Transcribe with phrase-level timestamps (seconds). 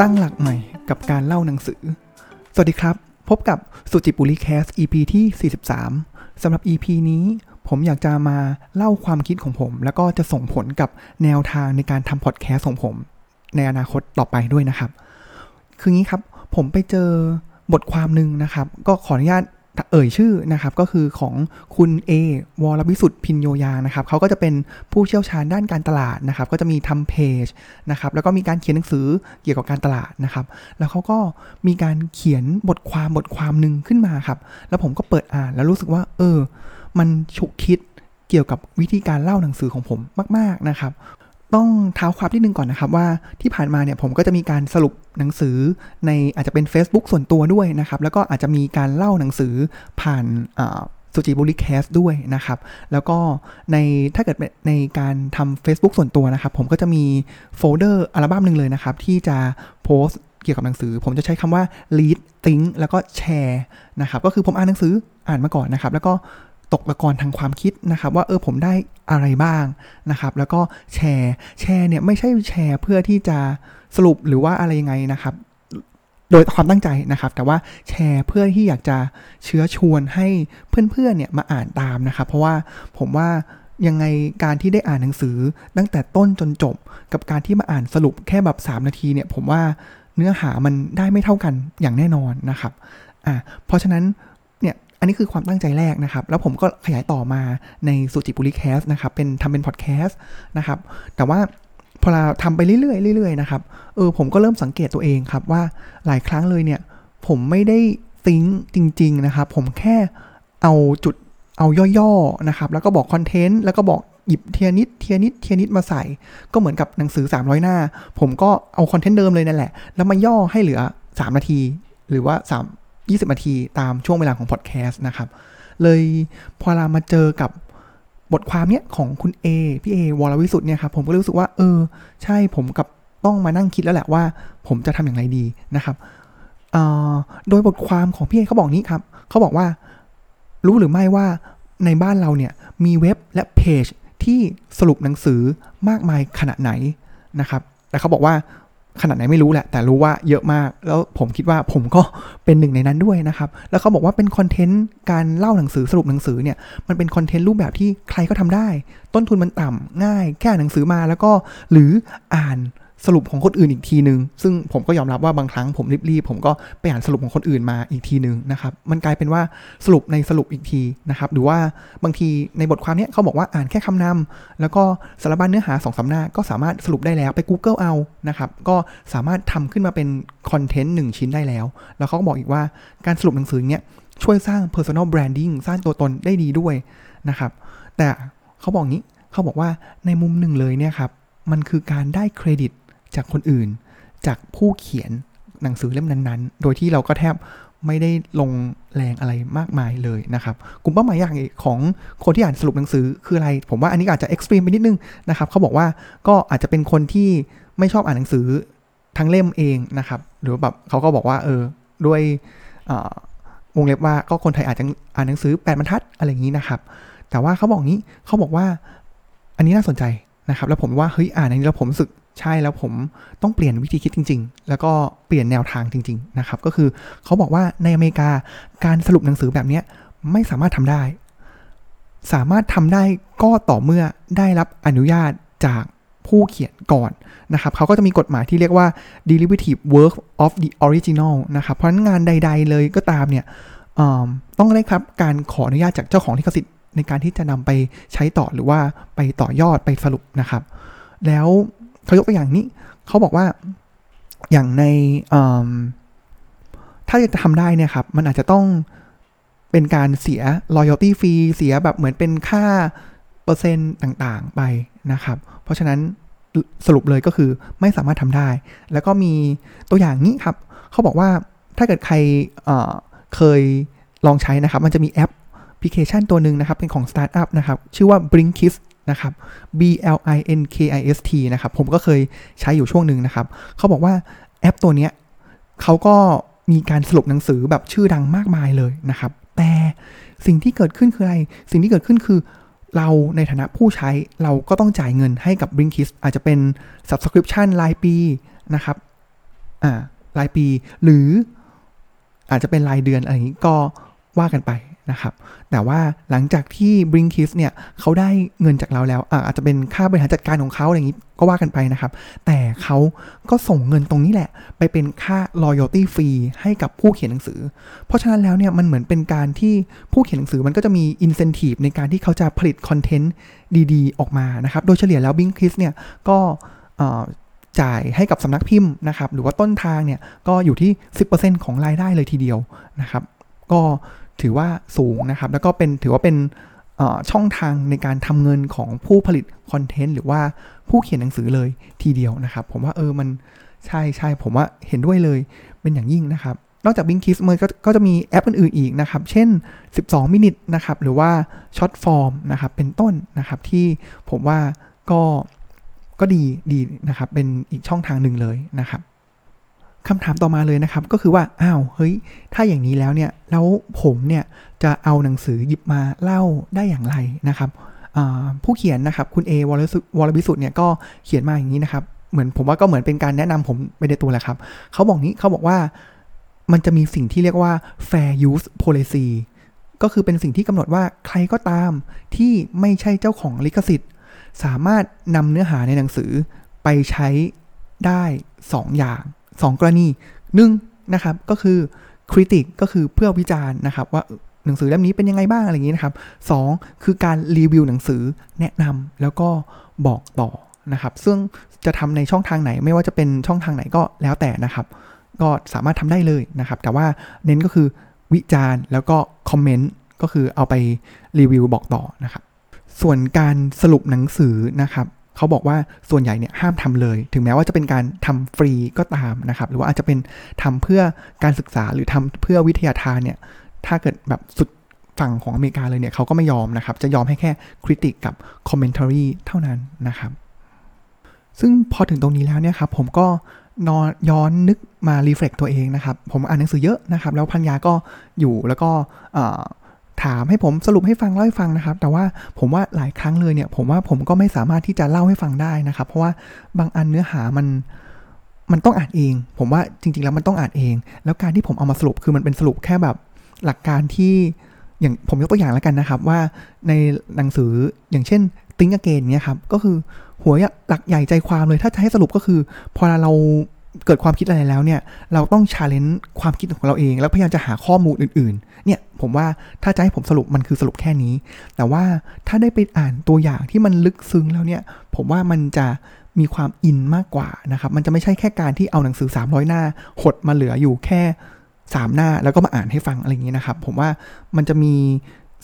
[0.00, 0.56] ตั้งหลักใหม่
[0.88, 1.80] กับการเล่าหนังสือ
[2.54, 2.96] สวัสดีครับ
[3.28, 3.58] พบกับ
[3.90, 5.52] สุจิบุรีแคส EP ที่
[6.00, 7.24] 43สำหรับ EP นี้
[7.68, 8.38] ผมอยากจะมา
[8.76, 10.90] เล่าความคิดของผม แล้วก็จะส่งผลกับ
[11.24, 12.94] แนวทางในการทำพอดแคสต์ของผม
[13.56, 14.90] ในอนาคตต่อไปด้วยนะครับ
[15.80, 16.22] คืองี้ครับ
[16.54, 17.08] ผมไปเจอ
[17.72, 19.44] บทความหนึ่งนะครับ ก็ขออนุญาต
[19.90, 21.34] เอ่ยชื่อนะครับก็คือของ
[21.76, 22.12] คุณเอ
[22.62, 24.54] วรวิสุทธ์พินโยยานะครับเขาก็จะเป็น
[24.92, 27.14] ผู้เชี่ยวชาญด้านการตลาดนะครับ ก็จะมีทำเพ
[27.44, 27.46] จ
[27.90, 29.06] นะครับแล้วก็มีการเขียนหนังสือ
[29.42, 30.46] เกี่ยวกับการตลาดนะครับ
[30.78, 31.18] แล้วเขาก็
[31.66, 34.38] มีการเขียนบทความบทความหนึ่งขึ้นมาครับ
[34.68, 36.38] แล้วผมก็เปิดอ่านแล้วรู้สึกว่า เออ
[36.98, 37.78] มันฉุกคิด
[38.28, 39.98] เกี่ยวกับวิธีการเล่าหนังสือของผม
[40.36, 40.92] มาก ๆนะครับ
[41.54, 43.06] ต้องเท้าความนิดนึงก่อนนะครับว่า
[43.40, 45.56] ที่ผ่านมาเนี่ยผมก็จะมีการสรุปหนังสือ
[46.06, 49.54] ในอาจจะเป็น Facebook ส่วนตัวด้วยนะครับ แล้วก็อาจจะมีการเล่าหนังสือ
[50.00, 50.24] ผ่าน
[51.14, 52.58] สุจิบุริแคสด้วยนะครับ
[52.92, 53.18] แล้วก็
[53.72, 53.76] ใน
[54.14, 57.04] ถ้าเกิดในการทำ Facebook ส่วนตัวนะครับ ผมก็จะมี
[57.56, 59.36] โฟลเดอร์อัลบั้มหนึ่งเลยนะครับ ที่จะ
[59.84, 60.08] โพส
[60.42, 61.62] เกี่ยวกับหนังสือ ผมจะใช้คำว่า
[61.98, 63.62] lead think แล้วก็แชร์
[64.02, 64.92] นะครับ ก็คือผมอ่านหนังสือ
[65.28, 66.12] อ่านมาก่อนนะครับ แล้วก็
[66.72, 68.72] ตกตะกอนทางความคิดนะครับ ว่าเออผมได้
[69.10, 69.64] อะไรบ้าง
[70.10, 70.60] นะครับ แล้วก็
[70.94, 73.38] แชร์แชร์เนี่ยไม่ใช่แชร์เพื่อที่จะ
[73.96, 75.34] สรุปหรือว่าอะไรยังไงนะครับ
[76.32, 77.56] โดยความตั้งใจนะครับ แต่ว่า
[77.88, 78.98] แชร์เพื่อที่อยากจะ
[79.44, 80.26] เชื้อชวนให้
[80.90, 82.54] เพื่อนๆเนี่ยมาอ่านตามนะครับ เพราะว่า
[82.98, 83.28] ผมว่า
[83.86, 84.04] ยังไง
[84.44, 85.36] การที่ได้อ่านหนังสือ
[85.76, 86.76] ตั้งแต่ต้นจนจบ
[87.12, 89.62] กับการที่มาอ่านสรุปแค่แบบ 3 นาทีเนี่ย ผมว่า
[90.16, 92.72] เนื้อหามันได้ไม่เท่ากันอย่างแน่นอนนะครับ
[93.26, 93.34] อ่า
[93.66, 94.04] เพราะฉะนั้น
[94.98, 97.42] อันนี้คือความตั้งใจแรกนะครับ แล้วผมก็ขยายต่อมา
[97.86, 100.18] ในสุจิบุริแคสนะครับ เป็นทำเป็นพอดแคสต์
[100.58, 100.78] นะครับ
[101.16, 101.38] แต่ว่า
[102.02, 103.62] พอเราทำไปเรื่อยๆเรื่อยๆนะครับ
[103.96, 105.62] เออผมก็เริ่มสังเกตตัวเองครับว่า
[106.06, 106.80] หลายครั้งเลยเนี่ย
[107.26, 107.78] ผมไม่ได้
[108.26, 108.42] ซิง
[108.74, 109.96] จริง ๆ นะครับ ผมแค่
[110.62, 110.74] เอา
[111.04, 111.14] จุด
[111.58, 111.66] เอา
[111.98, 116.02] ย่อๆนะครับ แล้วก็บอก content แล้วก็บอกหยิบทีละนิดทีละนิดทีละนิดมาใส่
[116.52, 117.76] ก็เหมือนกับหนังสือ 300 หน้า
[118.20, 121.60] ผมก็เอา content เดิมเลยนั่นแหละ แล้วมาย่อให้เหลือ 3 นาที
[122.10, 122.34] หรือว่า
[122.66, 125.28] 3 20นาทีตามช่วงเวลาของพอดแคสต์นะครับ
[125.82, 126.02] เลย
[126.60, 127.50] พอเรามาเจอกับ
[128.32, 129.46] บทความเนี้ยของคุณเอ
[129.82, 131.78] พี่เอวรวิสุทธิ์เนี่ยครับผมก็รู้สึกว่า เออ
[132.22, 132.88] ใช่ผมกับ
[133.24, 134.22] ต้องมานั่งคิดแล้วแหละว่า
[134.66, 135.44] ผมจะทำอย่างไรดี
[135.76, 135.96] นะครับ
[137.48, 139.66] โดยบทความของพี่เอเขาบอกนี้ครับเขาบอกว่า
[140.66, 141.26] รู้หรือไม่ว่า
[141.84, 142.52] ในบ้านเราเนี่ย
[142.84, 143.86] มีเว็บและเพจ
[144.24, 144.40] ที่
[144.78, 145.40] สรุปหนังสือ
[145.88, 146.70] มากมายขนาดไหน
[147.40, 148.34] นะครับ แต่เขาบอกว่า
[149.02, 152.02] ขนาดไหนไม่รู้แหละ แต่รู้ว่าเยอะมาก แล้วผมคิดว่าผมก็
[152.44, 156.56] เป็นหนึ่งในนั้นด้วยนะครับ แล้วเขาบอกว่าเป็นคอนเทนต์การเล่าหนังสือสรุปหนังสือเนี่ย
[156.88, 158.68] มันเป็นคอนเทนต์รูปแบบที่ใครก็ทำได้
[159.14, 161.32] ต้นทุนมันต่ำง่ายแค่หนังสือมาแล้วก็
[161.72, 161.90] หรือ
[162.34, 162.58] อ่าน
[163.06, 169.42] สรุปของคนอื่นอีกทีหนึ่งซึ่งผมก็ยอมรับว่าบางครั้งผมรีบๆ ผมก็ไปอ่านสรุปของคนอื่นมาอีกทีหนึ่งนะครับ มันกลายเป็นว่า
[169.84, 171.58] สรุปในสรุปอีกทีนะครับ หรือว่า
[172.04, 172.28] บางที
[172.58, 174.82] ในบทความนี้เขาบอกว่าอ่านแค่คำนำแล้วก็
[175.22, 177.92] สารบัญเนื้อหาสองสาหน้าก็สามารถสรุปได้แล้วไป Google เอา
[178.28, 178.76] นะครับ ก็
[179.12, 180.08] สามารถทำขึ้นมาเป็น
[180.50, 181.64] คอนเทนต์หนึ่งชิ้นได้แล้ว
[181.98, 182.62] แล้วเขาก็บอกอีกว่า
[183.06, 183.82] การสรุปหนังสือเนี้ย
[184.22, 186.74] ช่วยสร้าง personal branding สร้างตัวตนได้ดีด้วย
[187.28, 187.50] นะครับ
[187.96, 188.08] แต่
[188.60, 189.68] เขาบอกงี้เขาบอกว่า
[190.06, 191.10] ในมุมหนึ่งเลยเนี่ยครับ
[191.50, 192.72] มันคือการได้เครดิต
[193.16, 193.68] จากคนอื่น
[194.26, 195.10] จากผู้เขียน
[195.62, 197.34] หนังสือเล่มนั้นๆ โดยที่เราก็แทบ
[197.86, 198.10] ไม่ได้
[198.40, 198.50] ลง
[198.96, 201.78] แรงอะไรมากมายเลยนะครับ กลุ่มเป้าหมายอย่างของ
[202.24, 204.96] คนที่อ่านสรุปหนังสือคืออะไร ผมว่าอันนี้อาจจะเอ็กซ์ตรีมไปนิดนึง
[205.30, 205.86] นะครับเขาบอกว่า
[206.28, 207.28] ก็อาจจะเป็นคนที่
[207.78, 208.46] ไม่ชอบอ่านหนังสือ
[209.18, 211.60] ทั้งเล่มเองนะครับ หรือแบบเขาก็บอกว่าเออ
[212.06, 212.20] ด้วย
[213.76, 214.84] วงเล็บว่าก็คนไทยอาจจะ
[215.16, 216.80] อ่านหนังสือแปดบรรทัดอะไรอย่างนี้นะครับ
[217.30, 218.66] แต่ว่าเขาบอกงี้เขาบอกว่า
[219.56, 220.04] อันนี้น่าสนใจ
[220.50, 222.92] นะครับ แล้วผมว่าเฮ้ยอ่านอันนี้แล้วผมรู้สึก ใช่แล้วผม
[223.42, 224.92] ต้องเปลี่ยนวิธีคิดจริง ๆ แล้วก็
[225.26, 226.88] เปลี่ยนแนวทางจริง ๆ นะครับ ก็คือ
[227.24, 228.30] เขาบอกว่าในอเมริกา
[228.84, 229.80] การสรุปหนังสือแบบนี้
[230.32, 231.02] ไม่สามารถทำได้
[232.32, 233.02] สามารถทำได้
[233.42, 234.02] ก็ต่อเมื่อ
[234.38, 235.30] ได้รับอนุญาต
[235.66, 235.84] จาก
[236.26, 237.10] ผู้เขียนก่อน
[237.54, 238.86] นะครับเขาก็จะมีกฎหมายที่เรียกว่า
[239.30, 243.44] derivative work of the original นะครับ เพราะงานใด ๆ เลยก็ตามเนี่ย
[244.58, 247.70] ต้องได้ครับการขออนุญาตจากเจ้าของลิขสิทธิ์ในการที่จะนำไป
[248.12, 248.78] ใช้ต่อหรือว่า
[249.16, 250.62] ไปต่อยอดไปสรุปนะครับ
[251.26, 251.48] แล้ว
[252.08, 252.64] เขายกตัวอย่างนี้
[253.06, 253.46] เขาบอกว่า
[254.52, 254.84] อย่างใน
[257.08, 258.64] ถ้าจะทำได้เนี่ยครับ มันอาจจะต้อง
[259.72, 260.42] เป็นการเสีย
[260.76, 262.64] loyalty fee เสียแบบเหมือนเป็นค่า
[263.44, 264.60] เปอร์เซ็นต์ต่างๆไป
[265.12, 265.98] นะครับ เพราะฉะนั้น
[266.86, 267.50] สรุปเลยก็คือ
[267.80, 268.48] ไม่สามารถทำได้
[268.92, 269.32] แล้วก็มี
[269.90, 270.56] ตัวอย่างนี้ครับ
[270.92, 271.28] เขาบอกว่า
[271.78, 272.14] ถ้าเกิดใคร
[272.64, 273.60] เคย
[274.26, 275.30] ลองใช้นะครับ มันจะมีแอป
[275.80, 278.78] พลิเคชันตัวหนึ่งนะครับ เป็นของสตาร์ทอัพนะครับ ชื่อว่า Blinkist
[279.10, 279.32] นะครับ
[279.78, 279.82] B
[280.16, 282.20] L I N K I S T นะครับ ผมก็เคย
[282.60, 283.46] ใช้อยู่ช่วงหนึ่งนะครับ
[283.76, 284.14] เขาบอกว่า
[284.60, 285.10] แอปตัวเนี้ย
[285.82, 286.16] เขาก็
[286.72, 289.70] มีการสรุปหนังสือแบบชื่อดังมากมายเลยนะครับ แต่
[290.46, 291.36] สิ่งที่เกิดขึ้นคืออะไร
[291.70, 292.40] สิ่งที่เกิดขึ้นคือ
[292.96, 294.10] เราในฐานะผู้ใช้
[294.42, 296.58] เราก็ต้องจ่ายเงินให้กับ Blinkist อาจจะเป็น
[297.10, 298.14] subscription รายปี
[298.74, 298.96] นะครับ
[299.84, 300.00] อ่า
[300.38, 300.66] รายปี
[301.04, 301.26] หรือ
[302.50, 303.74] อาจจะเป็นรายเดือนอะไรอย่างนี้ก็
[304.38, 304.70] ว่ากันไป
[305.10, 305.32] นะครับ
[305.70, 306.00] แต่ว่า
[306.30, 308.30] หลังจากที่ b r i n k i s เนี่ยเขาได้
[308.62, 312.12] เงินจากเราแล้วอาจจะเป็นค่าบริหารจัดการของเขาอะไรอย่างนี้ก็ว่ากันไปนะครับ
[312.46, 312.98] แต่เขา
[313.50, 317.60] ก็ส่งเงินตรงนี้แหละ ไปเป็นค่า loyalty fee ให้กับผู้เขียนหนังสือ
[318.06, 319.74] เพราะฉะนั้นแล้วเนี่ยมันเหมือนเป็นการที่
[320.12, 323.32] ผู้เขียนหนังสือมันก็จะมี incentive ในการที่เขาจะผลิตคอนเทนต์
[323.92, 325.92] ดีๆ ออกมานะครับ โดยเฉลี่ยแล้ว b r i n k i s เนี่ย
[326.28, 326.38] ก็
[327.80, 330.90] จ่ายให้กับสำนักพิมพ์นะครับ หรือว่าต้นทางเนี่ยก็อยู่ที่
[331.28, 332.58] 10%ของรายได้เลยทีเดียว
[333.00, 333.22] นะครับ
[333.72, 333.80] ก็
[334.40, 336.36] ถือว่าสูงนะครับ แล้วก็เป็นถือว่าเป็น
[337.30, 340.40] ช่องทางในการทำเงินของผู้ผลิตคอนเทนต์หรือว่า
[340.88, 341.68] ผู้เขียนหนังสือเลย
[342.02, 343.28] ทีเดียวนะครับ ผมว่าเออมัน
[343.86, 345.38] ใช่ใช่ผมว่าเห็นด้วยเลย
[345.80, 347.56] เป็นอย่างยิ่งนะครับ นอกจาก b ิ n คิสมัน
[347.86, 349.48] ก็จะมีแอปอื่นๆอีกนะครับ เช่น
[349.90, 351.30] 12 มินิทนะครับ หรือว่า
[351.76, 353.86] ช็อตฟอร์มนะครับ เป็นต้นนะครับที่
[354.30, 354.58] ผมว่า
[355.10, 355.22] ก็
[356.20, 356.42] ก็ดี
[356.72, 359.00] ดีนะครับ เป็นอีกช่องทางหนึ่งเลยนะครับ
[360.08, 362.14] คำถามต่อมาเลยนะครับ ก็คือว่าอ้าวเฮ้ย
[362.54, 363.64] ถ้าอย่างนี้แล้วเนี่ยแล้ว
[364.00, 364.44] ผมเนี่ย
[364.82, 366.42] จะเอาหนังสือหยิบมาเล่า
[366.74, 367.16] ได้อย่างไร
[367.48, 367.70] นะครับ
[368.64, 369.74] ผู้เขียนนะครับคุณเอวอ
[370.28, 370.86] ลวิสุทธ์เนี่ยก็
[371.26, 372.02] เขียนมาอย่างนี้นะครับ
[372.32, 374.56] เหมือนผมว่าก็เหมือนเป็นการแนะนำผมไปในตัวแหละครับ
[374.92, 375.78] เขาบอกนี้เขาบอกว่า
[376.72, 377.72] มันจะมีสิ่งที่เรียกว่า
[378.10, 379.26] fair use policy
[380.02, 381.90] ก็คือเป็นสิ่งที่กำหนดว่าใครก็ตาม
[382.36, 384.10] ที่ไม่ใช่เจ้าของลิขสิทธิ์
[384.62, 385.04] สามารถ
[385.36, 386.30] นำเนื้อหาในหนังสือ
[386.84, 387.28] ไปใช้
[388.06, 388.22] ได้
[388.60, 389.22] 2 อย่าง
[389.62, 390.06] 2 กรณี
[390.54, 390.70] หนึ่ง
[391.14, 391.78] นะครับก็คือ
[392.32, 394.22] คริติกก็คือเพื่อวิจารณ์นะครับว่า
[394.66, 396.14] หนังสือเล่มนี้เป็นยังไงบ้างอะไรอย่างนี้นะครับ
[396.58, 398.22] 2 คือการรีวิวหนังสือ
[398.60, 399.48] แนะนำแล้วก็
[400.06, 400.50] บอกต่อ
[400.92, 401.38] นะครับ ซึ่ง
[401.86, 404.86] จะทำในช่องทางไหนไม่ว่าจะเป็นช่องทางไหนก็แล้วแต่นะครับ
[405.40, 407.06] ก็สามารถทำได้เลยนะครับ แต่ว่า
[407.46, 407.86] เน้นก็คือ
[408.32, 409.16] วิจารณ์แล้วก็
[409.50, 409.90] คอมเมนต์
[410.22, 410.74] ก็คือเอาไป
[411.38, 412.42] รีวิวบอกต่อนะครับ
[413.00, 415.06] ส่วนการสรุปหนังสือนะครับ
[415.38, 415.76] เขาบอกว่า
[416.10, 420.18] ส่วนใหญ่เนี่ยห้ามทำเลย ถึงแม้ว่าจะเป็นการทำฟรีก็ตามนะครับ หรือว่าอาจจะเป็น
[420.62, 421.02] ทำเพื่อ
[421.44, 423.38] การศึกษาหรือทำเพื่อวิทยาทานเนี่ย
[423.86, 424.68] ถ้าเกิดแบบสุด
[425.20, 427.50] ฝั่งของอเมริกาเลยเนี่ยเขาก็ไม่ยอมนะครับ จะยอมให้แค่
[427.84, 428.34] คริติกกับ
[428.68, 430.30] คอมเมนต์รีเท่านั้นนะครับ
[431.60, 433.26] ซึ่งพอถึงตรงนี้แล้วเนี่ยครับผมก็
[433.88, 437.92] นอนย้อนนึกมารีเฟล็กตัวเองนะครับ ผมอ่านหนังสือเยอะนะครับ แล้วพันยาก็
[438.40, 438.90] อยู่แล้วก็
[440.24, 442.24] ถามให้ผมสรุปให้ฟังเล่าให้ฟังนะครับ แต่ว่า
[442.58, 446.30] ผมว่าหลายครั้งเลยเนี่ย ผมว่าผมก็ไม่สามารถที่จะเล่าให้ฟังได้นะครับ เพราะว่า
[446.78, 447.66] บางอันเนื้อหามัน
[448.72, 450.94] มันต้องอ่านเอง ผมว่าจริง ๆ แล้วมันต้องอ่านเอง
[451.24, 453.16] แล้วการที่ผมเอามาสรุปคือมันเป็นสรุปแค่แบบ
[453.64, 454.34] หลักการที่
[455.00, 456.38] อย่างผมยกตัวอย่างแล้วกันนะครับ ว่า
[456.88, 456.92] ใน
[457.36, 457.70] หนังสือ
[458.10, 458.40] อย่างเช่น
[458.78, 459.96] Think Again เนี่ยครับก็คือ
[460.42, 460.54] หัว
[460.88, 462.60] หลักใหญ่ใจความเลยถ้าจะให้สรุปก็คือ
[462.96, 463.32] พอเรา
[464.06, 465.00] เกิดความคิดอะไรแล้วเนี่ย
[465.34, 469.46] เราต้อง challenge ความคิดของเราเอง แล้วพยายามจะหาข้อมูลอื่นๆ เนี่ยผมว่า
[469.82, 471.34] ถ้าจะให้ผมสรุปมันคือสรุปแค่นี้
[471.76, 472.02] แต่ว่า
[472.48, 474.80] ถ้าได้ไปอ่านตัวอย่างที่มันลึกซึ้งแล้วเนี่ย
[475.14, 475.86] ผมว่ามันจะ
[476.38, 479.82] มีความอินมากกว่านะครับมันจะไม่ใช่แค่การที่เอาหนังสือ 300 หน้า
[480.22, 481.22] หดมาเหลืออยู่แค่
[481.68, 484.08] 3 หน้าแล้วก็มาอ่านให้ฟังอะไรอย่างนี้นะครับ ผมว่า
[484.56, 484.94] มันจะมี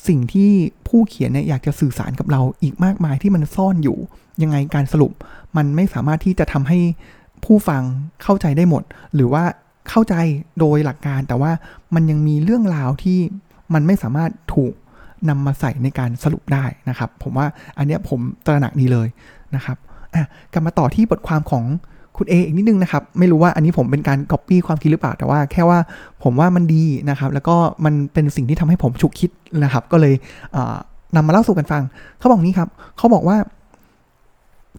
[0.09, 0.51] สิ่งที่
[0.89, 3.99] ผู้เขียนเนี่ยอยากจะสื่อสารกับเราอีกมากมายที่มันซ่อนอยู่
[4.43, 5.13] ยังไงการสรุป
[5.57, 6.79] มันไม่สามารถที่จะทำให้
[7.45, 7.83] ผู้ฟัง
[8.23, 8.83] เข้าใจได้หมด
[9.15, 9.45] หรือว่า
[9.89, 10.15] เข้าใจ
[10.61, 11.53] โดยหลักการ แต่ว่า
[11.95, 13.19] มันยังมีเรื่องราวที่
[13.75, 14.73] มันไม่สามารถถูก
[15.29, 17.47] นำมาใส่ในการสรุปได้นะครับ ผมว่า
[17.79, 19.09] อันนี้ผมตระหนักดีเลย
[19.55, 19.77] นะครับ
[20.15, 21.65] อะกลับมาต่อที่บทความของ
[22.17, 25.79] คุณเออีกนิดนึงนะครับ ไม่รู้ว่าอันนี้ผมเป็นการก๊อปปี้ความคิดหรือเปล่า แต่ว่าแค่ว่า
[26.23, 29.31] ผมว่ามันดีนะครับ แล้วก็มันเป็นสิ่งที่ทำให้ผมฉุกคิด
[29.65, 30.15] นะครับ ก็เลย
[31.17, 31.83] นำมาเล่าสู่กันฟัง
[32.19, 33.37] เขาบอกนี้ครับ เขาบอกว่า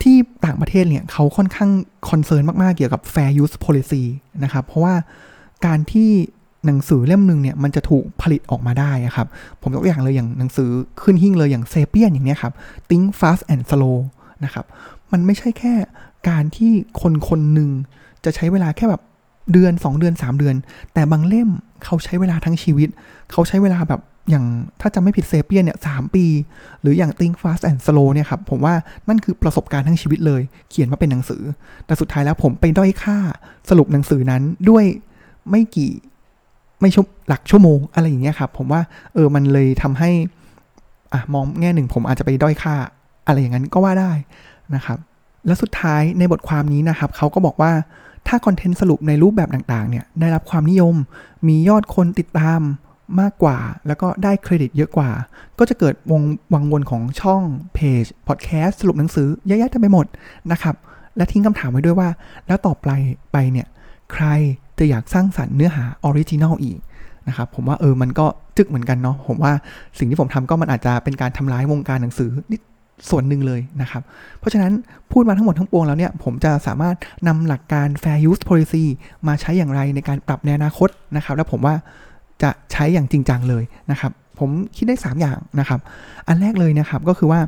[0.01, 1.71] ที่ต่างประเทศเนี่ยเขาค่อนข้าง
[2.09, 4.03] concern มาก ๆ เกี่ยวกับ fair use policy
[4.43, 4.95] นะครับ เพราะว่า
[5.65, 6.09] การที่
[6.65, 9.27] หนังสือเล่มหนึ่งเนี่ยมันจะถูกผลิตออกมาได้ครับ
[9.61, 10.69] ผมยกตัวอย่างเลยอย่างหนังสือ
[11.01, 12.53] ขึ้นหิ่งเลยอย่างเซเปียนอย่างเนี้ยครับ
[12.89, 13.97] Think Fast and Slow
[14.43, 14.65] นะครับ
[15.11, 15.73] มันไม่ใช่แค่
[16.29, 16.71] การที่
[17.01, 17.69] คนคนหนึ่ง
[18.23, 19.01] จะใช้เวลาแค่แบบ
[19.51, 20.55] เดือน 2 เดือน 3 เดือน
[20.93, 21.49] แต่บางเล่ม
[21.83, 22.89] เขาใช้เวลาทั้งชีวิต
[23.31, 24.45] เขาใช้เวลาแบบ อย่าง
[24.81, 26.25] ถ้าจำไม่ผิดเซเปียนเนี่ยสปี
[26.81, 28.73] หรืออย่าง Think Fast and Slow เนี่ยครับ ผมว่า
[29.07, 31.41] นั่นคือประสบการณ์ทั้งชีวิตเลย เขียนมาเป็นหนังสือ
[31.85, 33.17] แต่สุดท้ายแล้วผมไปด้อยค่า
[33.69, 34.85] สรุปหนังสือนั้นด้วย
[35.49, 35.91] ไม่กี่
[36.81, 38.81] ไม่ชั่วหลักชั่วโมงอะไรอย่างเงี้ยครับ ผมว่า
[39.13, 40.09] เออมันเลยทำให้
[41.13, 42.75] อะมองแง่หนึ่งผมอาจจะไปด้อยค่า
[43.27, 44.11] อะไรอย่างนั้นก็ว่าได้
[44.75, 44.97] นะครับ
[45.47, 47.71] แล้วสุดท้ายในบทความนี้นะครับเขาก็บอกว่า
[48.27, 50.95] ถ้าคอนเทนต์สรุปในรูปแบบต่างๆเนี่ยได้รับความนิยม
[51.47, 52.61] มียอดคนติดตาม
[53.19, 53.57] มากกว่า
[53.87, 55.09] แล้วก็ได้เครดิตเยอะกว่า
[55.59, 56.21] ก็จะเกิดวง
[56.53, 57.41] วังวนของช่อง
[57.73, 60.05] เพจพอดแคสต์สรุปหนังสือเยอะแยะเต็มไปหมด
[60.51, 60.75] นะครับ
[61.17, 62.09] และทิ้งคำถามไว้ด้วยว่า
[62.47, 62.87] แล้วต่อไป
[63.31, 63.67] ไปเนี่ย
[64.13, 64.25] ใคร
[64.79, 66.77] จะอยากสร้างสรรค์เนื้อหา original อีก
[67.27, 68.25] นะครับผมว่าเออมันก็
[68.57, 69.51] จึกเหมือนกันเนาะผมว่า
[69.99, 72.61] สิ่งที่ผมทำก็มันอาจจะเป็นการทำร้ายวงการหนังสือนิด
[73.09, 74.01] ส่วนหนึ่งเลยนะครับ
[74.39, 74.73] เพราะฉะนั้น
[75.11, 76.95] พูดมาทั้งหมดทั้งปวงแล้วเนี่ย ผมจะสามารถ
[77.27, 78.85] นำหลักการ fair use policy
[79.27, 81.75] มาใช้อย่างไรในการปรับในอนาคตนะครับ และผมว่า
[82.43, 85.79] จะใช้อย่างจริงจังเลยนะครับ ผมคิดได้ 3 อย่างนะครับ
[86.27, 87.39] อันแรกเลยนะครับก็คือว่า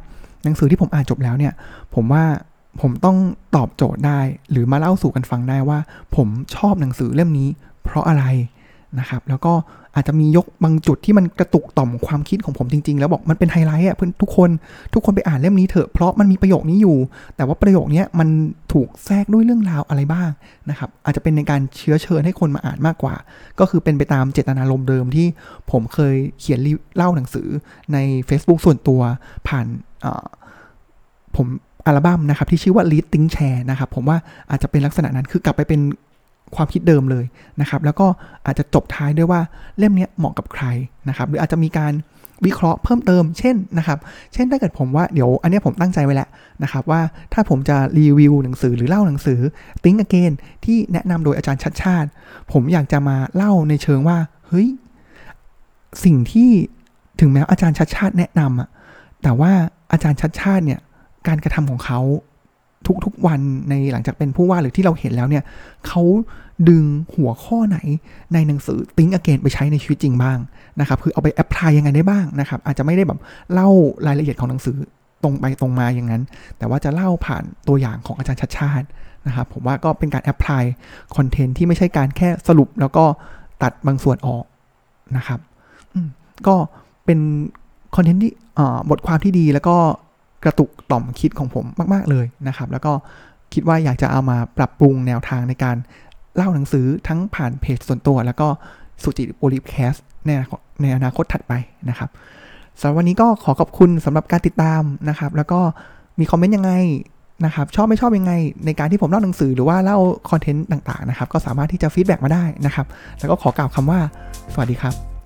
[0.43, 1.53] หนังสือที่ผมอ่านจบแล้วเนี่ย
[1.95, 2.23] ผมว่า
[2.81, 3.17] ผมต้อง
[3.55, 4.19] ตอบโจทย์ได้
[4.51, 5.79] หรือมาเล่าสู่กันฟังได้ว่า
[6.15, 7.49] ผมชอบหนังสือเล่มนี้
[7.83, 8.25] เพราะอะไร
[8.99, 9.53] นะครับ แล้วก็
[9.97, 14.49] อาจจะมียกบางจุดที่มันกระตุกต่อมความคิดของผมจริง ๆ แล้วบอกมันเป็นไฮไลท์อะเพื่อนทุกคน
[14.93, 16.97] ทุกคนไปอ่านเล่มนี้เถอะเพราะมันมีประโยคนี้อยู่
[17.35, 18.29] แต่ว่าประโยคนี้มัน
[18.73, 20.29] ถูกแทรกด้วยเรื่องราวอะไรบ้าง
[20.69, 23.15] นะครับอาจจะเป็นในการเชื้อเชิญให้คนมาอ่านมากกว่า
[23.59, 25.27] ก็คือเป็นไปตามเจตนารมณ์เดิมที่
[25.71, 26.59] ผมเคยเขียน
[26.95, 27.47] เล่าหนังสือ
[27.93, 27.97] ใน
[28.29, 29.01] Facebook ส่วนตัว
[29.47, 29.65] ผ่าน
[31.35, 31.47] ผม
[31.85, 34.17] อัลบั้มนะครับที่ชื่อว่า Lead Think Share นะครับผมว่า
[34.49, 35.81] อาจจะเป็นลักษณะนั้นคือกลับไปเป็น
[36.55, 37.25] ความคิดเดิมเลย
[37.61, 38.07] นะครับ แล้วก็
[38.45, 39.41] อาจจะจบท้ายด้วยว่า
[39.77, 40.65] เล่มนี้เหมาะกับใคร
[41.09, 41.93] นะครับ หรืออาจจะมีการ
[42.45, 43.99] วิเคราะห์เพิ่มเติม เช่นนะครับ
[44.33, 46.29] เช่นถ้าเกิดผมว่าเดี๋ยวอันนี้ผมตั้งใจไว้แล้ว
[46.63, 47.01] นะครับ ว่า
[47.33, 49.39] ถ้าผมจะรีวิวหนังสือหรือเล่าหนังสือ
[49.83, 50.33] Think Again
[50.65, 52.09] ที่แนะนำโดยอาจารย์ชัดชาติ
[52.51, 54.67] ผมอยากจะมาเล่าในเชิงว่าเฮ้ย
[56.03, 56.49] สิ่งที่
[57.19, 58.69] ถึงแม้อาจารย์ชัดชาติแนะนำอะ
[59.23, 59.51] แต่ว่า
[59.91, 60.79] อาจารย์ชัดชาติเนี่ย
[61.27, 61.99] การกระทำของเขา
[63.05, 63.39] ทุกๆวัน
[63.69, 65.43] ในหลังจากเป็นผู้ว่าหรือที่เราเห็นแล้วเนี่ย
[65.87, 66.03] เขา
[66.69, 67.77] ดึงหัวข้อไหน
[68.33, 70.37] ในหนังสือ Think Again ไปใช้ในชีวิตจริงบ้าง
[70.79, 73.19] นะครับคือเอาไปแอพพลายยังไงได้บ้างนะครับอาจจะไม่ได้แบบ
[73.53, 73.69] เล่า
[74.07, 74.77] รายละเอียดของหนังสือ
[75.23, 76.23] ตรงไปตรงมาอย่างนั้น
[76.57, 78.87] แต่ว่าจะเล่าผ่านตัวอย่างของอาจารย์ชัชชาติ
[79.27, 83.05] นะครับผมว่าก็เป็นการ apply content ที่ไม่ใช่การแค่สรุปแล้วก็
[83.63, 84.45] ตัดบางส่วนออก
[85.17, 85.39] นะครับ
[86.47, 86.55] ก็
[87.05, 87.19] เป็น
[87.95, 88.31] content ที่
[88.89, 89.77] บทความที่ดีแล้วก็
[90.43, 92.93] กระตุกต่อมคิดของผมมาก ๆ เลยนะครับ แล้วก็
[93.53, 95.77] คิดว่าอยากจะเอามาปรับปรุงแนวทางในการ
[96.35, 98.47] เล่าหนังสือทั้งผ่านเพจส่วนตัว แล้วก็
[99.03, 99.93] SuJiPuLi Cast
[100.25, 100.29] ใน
[100.81, 101.53] ในอนาคตถัดไป
[101.89, 102.09] นะครับ
[102.79, 105.59] สำหรับวันนี้ก็ขอขอบคุณสำหรับการติดตามนะครับ แล้วก็
[106.19, 106.71] มี comment ยังไง
[107.45, 108.33] นะครับ ชอบไม่ชอบยังไง
[108.65, 109.97] ในการที่ผมเล่าหนังสือหรือว่าเล่า
[110.29, 112.85] content ต่างๆนะครับ ก็สามารถที่จะ feedback มาได้นะครับ
[113.19, 113.99] แล้วก็ขอกล่าวคำว่า
[114.53, 115.16] สวัสดีครับ